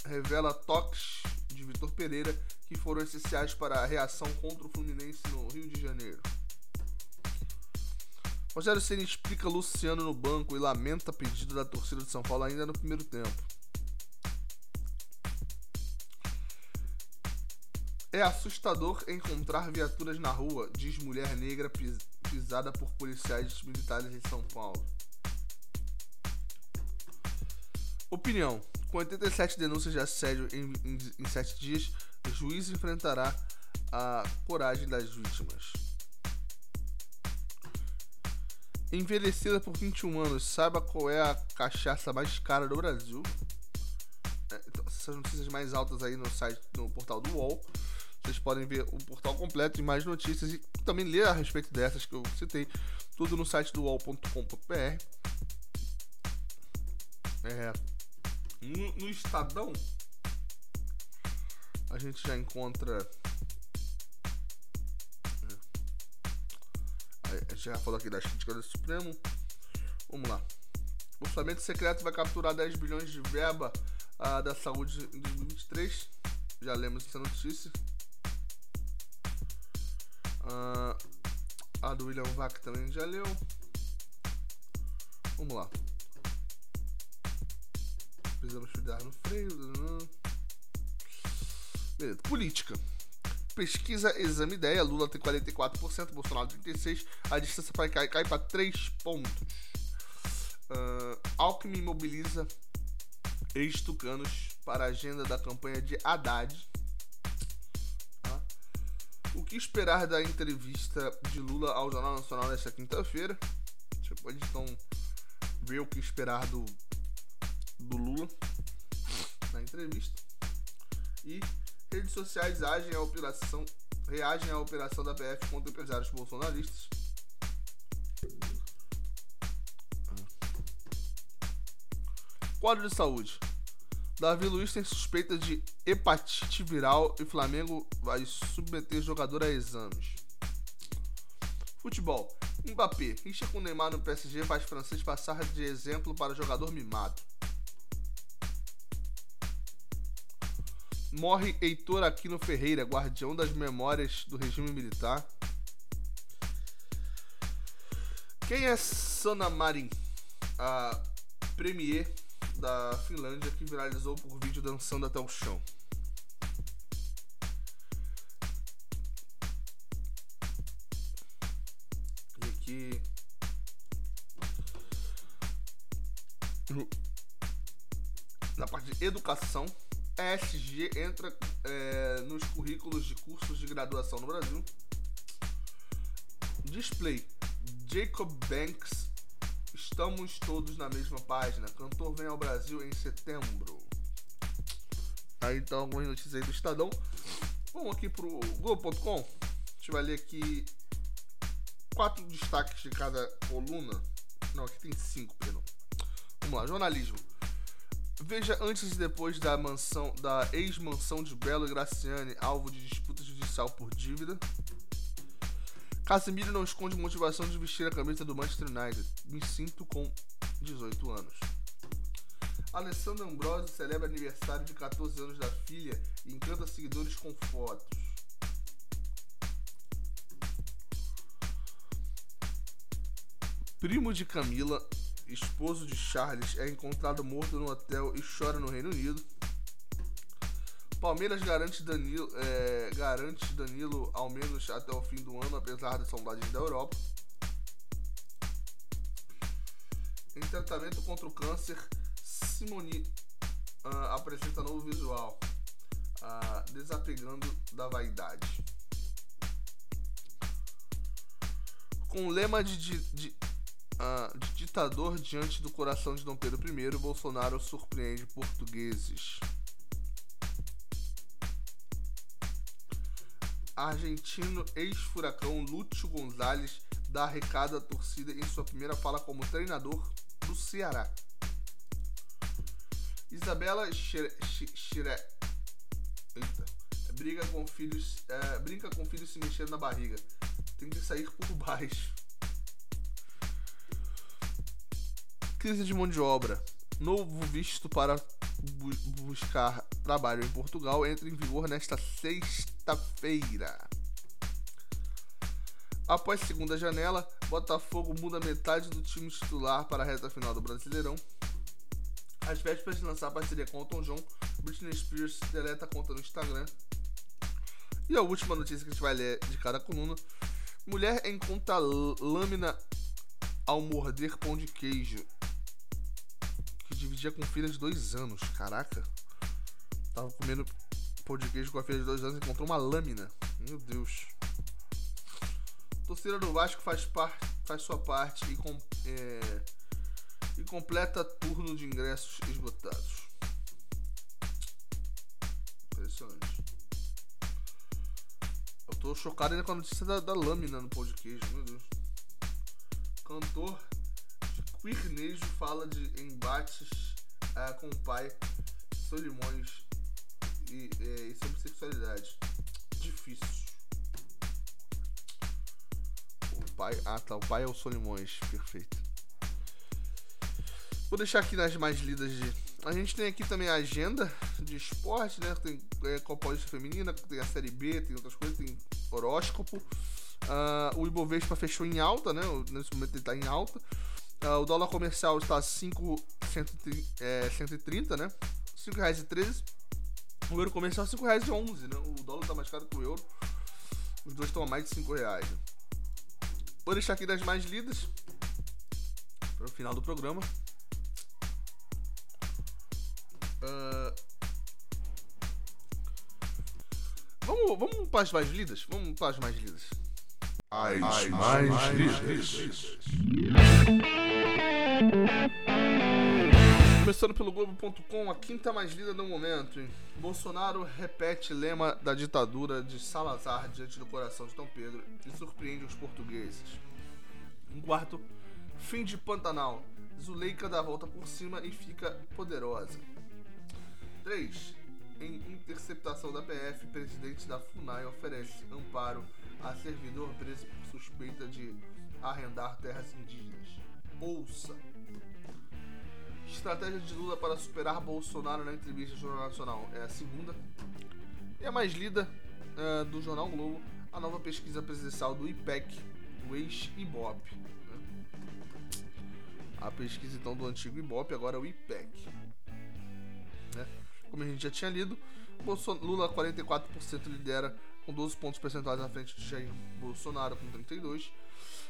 [0.05, 2.33] revela toques de Vitor Pereira
[2.67, 6.21] que foram essenciais para a reação contra o Fluminense no Rio de Janeiro.
[8.53, 12.65] Rogério Ceni explica Luciano no banco e lamenta pedido da torcida de São Paulo ainda
[12.65, 13.43] no primeiro tempo.
[18.11, 21.97] É assustador encontrar viaturas na rua, diz mulher negra pis
[22.29, 24.85] pisada por policiais militares em São Paulo.
[28.11, 31.93] Opinião: Com 87 denúncias de assédio em, em, em 7 dias,
[32.33, 33.33] juiz enfrentará
[33.89, 35.71] a coragem das vítimas.
[38.91, 43.23] Envelhecida por 21 anos, saiba qual é a cachaça mais cara do Brasil.
[44.51, 47.61] É, então, essas notícias mais altas aí no site, no portal do UOL.
[48.21, 52.05] Vocês podem ver o portal completo e mais notícias e também ler a respeito dessas
[52.05, 52.67] que eu citei.
[53.15, 54.75] Tudo no site do UOL.com.br.
[57.43, 57.73] É,
[58.61, 59.73] no, Estadão,
[61.89, 63.09] a gente já encontra.
[67.29, 69.15] É, a gente já falou aqui das críticas do Supremo.
[70.09, 70.41] Vamos lá.
[71.19, 73.71] O orçamento secreto vai capturar 10 bilhões de verba
[74.19, 76.07] uh, da saúde em 2023.
[76.61, 77.71] Já lemos essa notícia.
[80.43, 81.21] Uh,
[81.81, 83.25] a do William Vac também já leu.
[85.37, 85.69] Vamos lá.
[88.41, 89.49] Precisamos cuidar no freio.
[91.99, 92.19] Beleza.
[92.23, 92.73] Política.
[93.53, 94.81] Pesquisa Exame Ideia.
[94.81, 97.05] Lula tem 44%, Bolsonaro 36%.
[97.29, 99.31] A distância para cair cai para 3 pontos.
[100.71, 102.47] Uh, Alckmin mobiliza
[103.53, 106.67] ex-tucanos para a agenda da campanha de Haddad.
[108.23, 108.41] Tá?
[109.35, 113.37] O que esperar da entrevista de Lula ao Jornal Nacional nesta quinta-feira?
[114.01, 114.65] Você pode então
[115.61, 116.65] ver o que esperar do,
[117.81, 118.27] do Lula
[119.53, 120.13] na entrevista.
[121.23, 121.39] E
[121.91, 123.65] redes sociais agem à operação,
[124.07, 126.89] reagem à operação da PF contra empresários bolsonaristas.
[132.59, 133.39] Quadro de saúde.
[134.19, 140.15] Davi Luiz tem suspeita de hepatite viral e Flamengo vai submeter jogador a exames.
[141.81, 142.31] Futebol.
[142.63, 147.19] Mbappé, rixa com Neymar no PSG faz francês passar de exemplo para jogador mimado.
[151.11, 155.25] Morre Heitor Aquino Ferreira, guardião das memórias do regime militar.
[158.47, 159.89] Quem é Sanna Marin,
[160.57, 160.97] a
[161.57, 162.13] premier
[162.55, 165.61] da Finlândia que viralizou por vídeo dançando até o chão?
[172.41, 173.01] E aqui.
[178.55, 179.65] Na parte de educação.
[180.21, 184.63] ESG entra é, nos currículos de cursos de graduação no Brasil.
[186.65, 187.25] Display.
[187.87, 189.09] Jacob Banks.
[189.73, 191.67] Estamos todos na mesma página.
[191.69, 193.81] Cantor vem ao Brasil em setembro.
[195.41, 196.89] Aí então algumas notícias aí do Estadão.
[197.73, 199.17] Vamos aqui pro Globo.com.
[199.17, 200.65] A gente vai ler aqui
[201.95, 204.01] quatro destaques de cada coluna.
[204.53, 205.63] Não, aqui tem cinco, perdão.
[206.41, 207.30] Vamos lá, jornalismo.
[208.23, 213.69] Veja antes e depois da mansão da ex-mansão de Belo Graciane, alvo de disputa judicial
[213.71, 214.37] por dívida.
[216.05, 219.07] Casemiro não esconde motivação de vestir a camisa do Manchester United.
[219.25, 220.11] Me sinto com
[220.61, 221.33] 18 anos.
[222.71, 227.85] Alessandro Ambrosio celebra aniversário de 14 anos da filha e encanta seguidores com fotos.
[233.79, 234.79] Primo de Camila
[235.33, 239.23] esposo de Charles, é encontrado morto no hotel e chora no Reino Unido.
[240.99, 246.07] Palmeiras garante Danilo, é, garante Danilo ao menos até o fim do ano, apesar das
[246.07, 246.95] sondagens da Europa.
[250.35, 251.77] Em tratamento contra o câncer,
[252.23, 253.05] Simone
[253.83, 255.39] uh, apresenta novo visual,
[256.21, 258.63] uh, desapegando da vaidade.
[262.07, 263.35] Com o lema de, de, de
[264.37, 269.39] de ditador diante do coração de Dom Pedro I, Bolsonaro surpreende portugueses.
[273.75, 280.11] Argentino ex-furacão Lúcio Gonzalez dá recado à torcida em sua primeira fala como treinador
[280.45, 281.09] do Ceará.
[283.31, 284.31] Isabela Xire,
[286.35, 286.65] Eita.
[287.13, 290.15] briga com filhos, é, brinca com filhos se mexendo na barriga.
[290.77, 292.13] Tem que sair por baixo.
[295.61, 296.59] Crise de mão de obra.
[296.99, 298.15] Novo visto para
[298.63, 298.89] bu
[299.21, 303.87] buscar trabalho em Portugal entra em vigor nesta sexta-feira.
[306.07, 311.15] Após segunda janela, Botafogo muda metade do time titular para a reta final do Brasileirão.
[312.47, 314.23] Às vésperas de lançar a parceria com o Tom John,
[314.63, 316.65] Britney Spears deleta a conta no Instagram.
[318.09, 320.15] E a última notícia que a gente vai ler de cada coluna:
[320.87, 322.75] Mulher encontra lâmina
[323.67, 325.40] ao morder pão de queijo que
[327.01, 328.39] dividia com filha de dois anos.
[328.55, 329.03] Caraca.
[330.13, 330.65] Tava comendo
[331.25, 333.29] pão de queijo com a filha de dois anos e encontrou uma lâmina.
[333.67, 334.27] Meu Deus.
[336.05, 337.35] Torcida do Vasco faz, par,
[337.65, 339.61] faz sua parte e, com, é,
[340.57, 343.27] e completa turno de ingressos esgotados.
[345.93, 346.63] Impressionante.
[348.89, 351.63] Eu tô chocado ainda com a notícia da, da lâmina no pão de queijo, meu
[351.63, 351.81] Deus.
[353.23, 353.79] Cantor
[354.89, 356.87] de queernejo fala de embates
[357.51, 358.31] uh, com o pai,
[358.95, 359.85] Solimões
[360.69, 362.37] e, é, e sobre sexualidade.
[362.97, 363.45] Difícil.
[366.53, 366.99] O pai.
[367.05, 368.97] Ah tá, o pai é o Solimões, perfeito.
[371.09, 372.53] Vou deixar aqui nas mais lidas de.
[372.85, 375.53] A gente tem aqui também a agenda de esporte, né?
[375.55, 378.77] Tem é, Feminina, tem a Série B, tem outras coisas, tem
[379.11, 379.77] horóscopo.
[379.77, 382.41] Uh, o Ibovespa fechou em alta, né?
[382.71, 383.79] Nesse momento ele está em alta.
[384.43, 388.25] Uh, o dólar comercial está 5,130, é, 130, né?
[388.25, 389.63] R$ 5,13.
[390.49, 391.97] O euro comercial R$ 5,11, né?
[391.97, 393.23] O dólar está mais caro que o euro.
[394.25, 395.49] Os dois estão a mais de R$ reais.
[395.49, 395.57] Né?
[396.83, 398.07] Vou deixar aqui das mais lidas
[399.57, 400.41] para o final do programa.
[403.61, 404.31] Uh...
[407.45, 408.85] Vamos, vamos para as mais lidas?
[408.89, 410.00] Vamos para as mais lidas.
[410.73, 412.97] As, as mais, mais.
[417.01, 419.81] Começando pelo Globo.com, a quinta mais lida do momento.
[419.81, 419.89] Hein?
[420.15, 425.83] Bolsonaro repete lema da ditadura de Salazar diante do coração de Dom Pedro e surpreende
[425.83, 426.63] os portugueses.
[427.75, 428.21] Em quarto,
[428.79, 429.83] fim de Pantanal.
[430.21, 432.97] Zuleika dá a volta por cima e fica poderosa.
[434.23, 434.73] 3.
[435.19, 439.21] Em interceptação da PF, presidente da FUNAI oferece amparo
[439.63, 441.73] a servidor preso por suspeita de
[442.21, 443.79] arrendar terras indígenas.
[444.19, 444.75] Ouça.
[446.47, 450.55] Estratégia de Lula para superar Bolsonaro na entrevista ao Jornal Nacional é a segunda.
[451.59, 452.27] E a mais lida
[452.77, 453.81] uh, do Jornal Globo,
[454.11, 455.97] a nova pesquisa presidencial do IPEC,
[456.49, 457.55] o ex-IBOP.
[457.55, 459.07] Né?
[459.79, 462.27] A pesquisa então do antigo IBOP, agora é o IPEC.
[463.75, 463.87] Né?
[464.29, 465.17] Como a gente já tinha lido,
[466.01, 467.75] Lula 44% lidera
[468.05, 471.31] com 12 pontos percentuais na frente de Jair Bolsonaro com 32.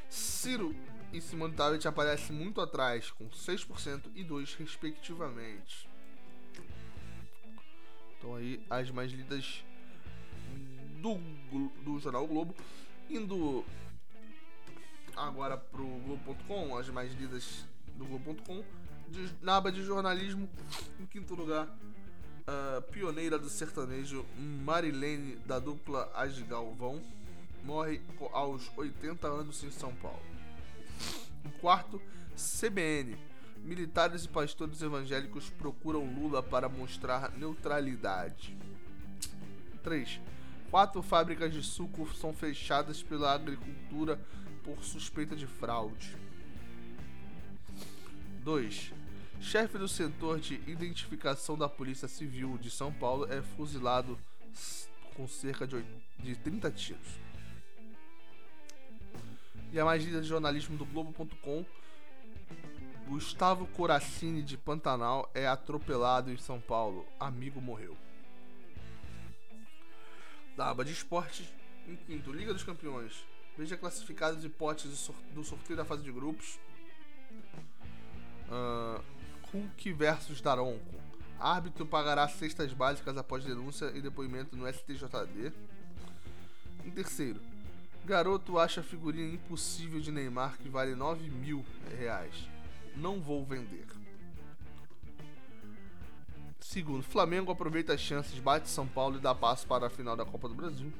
[0.09, 0.75] Ciro
[1.13, 5.89] e Simone Tebet aparecem muito atrás com 6% e 2 respectivamente.
[8.17, 9.63] Então aí as mais lidas
[11.01, 11.17] do,
[11.83, 12.53] do jornal Globo
[13.09, 13.65] indo
[15.15, 18.63] agora pro Globo.com, as mais lidas do Globo.com,
[19.41, 20.49] na aba de jornalismo,
[20.99, 21.67] em quinto lugar,
[22.41, 27.01] uh, pioneira do sertanejo Marilene, da dupla As Galvão,
[27.63, 28.01] morre
[28.33, 30.21] aos 80 anos em São Paulo.
[31.59, 32.01] Quarto,
[32.35, 33.17] CBN.
[33.63, 38.57] Militares e pastores evangélicos procuram Lula para mostrar neutralidade.
[39.83, 40.19] 3.
[40.71, 44.19] Quatro fábricas de suco são fechadas pela agricultura
[44.63, 46.17] por suspeita de fraude.
[48.43, 48.93] 2.
[49.41, 54.17] Chefe do setor de identificação da Polícia Civil de São Paulo é fuzilado
[55.15, 55.83] com cerca de,
[56.19, 57.19] de 30 tiros.
[59.73, 61.65] E a mais lida de jornalismo do Globo.com.
[63.07, 67.05] Gustavo Coracini de Pantanal é atropelado em São Paulo.
[67.19, 67.97] Amigo morreu.
[70.55, 71.51] Da aba de esportes,
[71.87, 73.25] em quinto, Liga dos Campeões.
[73.57, 76.59] Veja classificados hipóteses do sorteio da fase de grupos.
[78.47, 79.10] Uh,
[79.53, 81.01] Hulk versus Daronco.
[81.39, 85.51] Árbitro pagará cestas básicas após denúncia e depoimento no STJD.
[86.85, 87.41] Em terceiro,
[88.05, 91.65] garoto acha figurinha impossível de Neymar que vale 9 mil
[91.97, 92.47] reais.
[92.95, 93.85] Não vou vender.
[96.59, 100.25] Segundo, Flamengo aproveita as chances, bate São Paulo e dá passo para a final da
[100.25, 100.91] Copa do Brasil.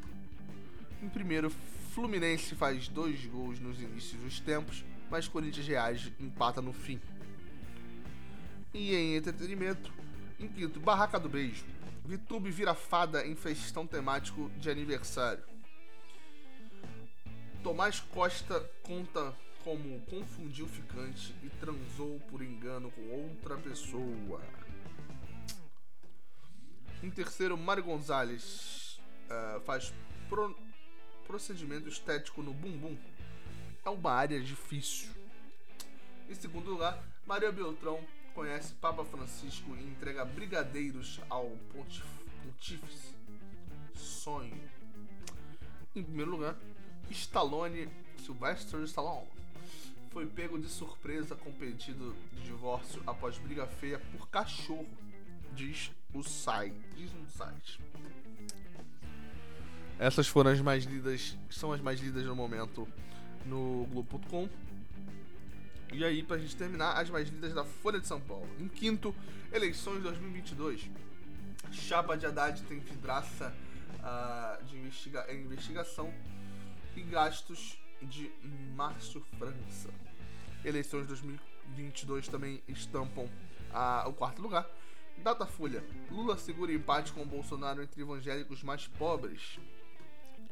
[1.01, 1.49] Em primeiro,
[1.93, 6.99] Fluminense faz dois gols nos inícios dos tempos, mas Corinthians reage empata no fim.
[8.73, 9.93] E em entretenimento,
[10.39, 11.65] em quinto, Barraca do Beijo.
[12.05, 15.43] Vitube vira fada em festão temático de aniversário.
[17.61, 24.41] Tomás Costa conta como confundiu ficante e transou por engano com outra pessoa.
[27.11, 28.99] terceiro, Mário Gonzalez
[29.29, 29.93] uh, faz
[30.27, 30.57] pro,
[31.27, 32.97] procedimento estético no bumbum.
[33.85, 35.09] É uma área difícil.
[36.29, 38.03] Em segundo lugar, Maria Beltrão
[38.33, 42.05] conhece Papa Francisco e entrega brigadeiros ao pontif
[42.43, 43.15] pontífice.
[43.95, 44.59] Sonho.
[45.95, 46.55] Em primeiro lugar,
[47.09, 49.27] Stallone, Sylvester Stallone,
[50.11, 54.87] foi pego de surpresa com pedido de divórcio após briga feia por cachorro,
[55.53, 56.75] diz o site.
[56.95, 57.79] Diz um site.
[59.99, 62.87] Essas foram as mais lidas, são as mais lidas no momento
[63.45, 64.49] no Globo.com.
[65.93, 68.47] E aí, pra gente terminar, as mais lidas da Folha de São Paulo.
[68.57, 69.13] Em quinto,
[69.51, 70.89] eleições 2022.
[71.69, 73.53] Chapa de Haddad tem vidraça
[73.99, 76.13] uh, de investiga investigação
[76.95, 78.31] e gastos de
[78.73, 79.89] Márcio França.
[80.63, 84.65] Eleições 2022 também estampam uh, o quarto lugar.
[85.17, 89.59] Datafolha: Lula segura empate com Bolsonaro entre evangélicos mais pobres.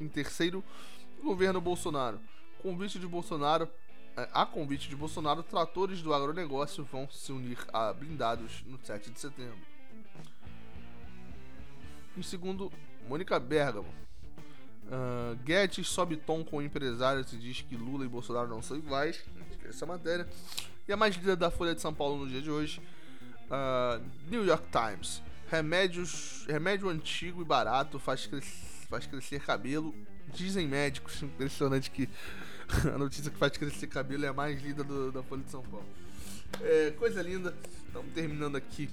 [0.02, 0.62] Em terceiro,
[1.24, 2.20] governo Bolsonaro.
[2.62, 3.70] Convite de Bolsonaro é,
[4.34, 9.20] a convite de Bolsonaro, tratores do agronegócio vão se unir a blindados no 7 de
[9.20, 9.60] setembro.
[12.18, 12.72] Em segundo,
[13.08, 13.88] Mônica Bergamo.
[14.90, 19.24] Uh, Guedes sobe tom com empresários e diz que Lula e Bolsonaro não são iguais.
[19.64, 20.28] Essa matéria.
[20.88, 22.82] E a mais lida da Folha de São Paulo no dia de hoje.
[23.46, 25.22] Uh, New York Times.
[25.48, 28.46] Remédios, remédio antigo e barato faz, cres
[28.90, 29.96] faz crescer cabelo.
[30.34, 31.22] Dizem médicos.
[31.24, 32.10] Impressionante que
[32.94, 35.64] a notícia que faz crescer cabelo é a mais linda do, da Folha de São
[35.64, 35.86] Paulo.
[36.62, 37.56] É, coisa linda.
[37.88, 38.90] Estamos terminando aqui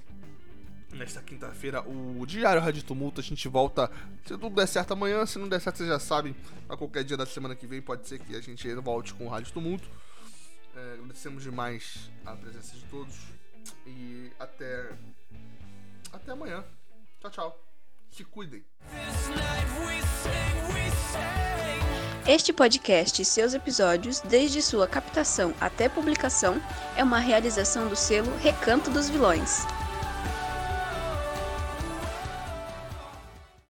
[0.91, 3.21] nesta quinta-feira o Diário Rádio Tumulto.
[3.21, 3.91] A gente volta,
[4.25, 6.35] se tudo der certo amanhã, se não der certo, vocês já sabem,
[6.67, 9.29] a qualquer dia da semana que vem pode ser que a gente volte com o
[9.29, 9.87] Rádio Tumulto.
[10.75, 13.15] É, agradecemos demais a presença de todos
[13.85, 14.91] e até
[16.11, 16.63] até amanhã.
[17.19, 17.63] Tchau, tchau.
[18.09, 18.63] Se cuidem.
[22.27, 26.61] Este podcast e seus episódios, desde sua captação até publicação,
[26.97, 29.65] é uma realização do selo Recanto dos Vilões.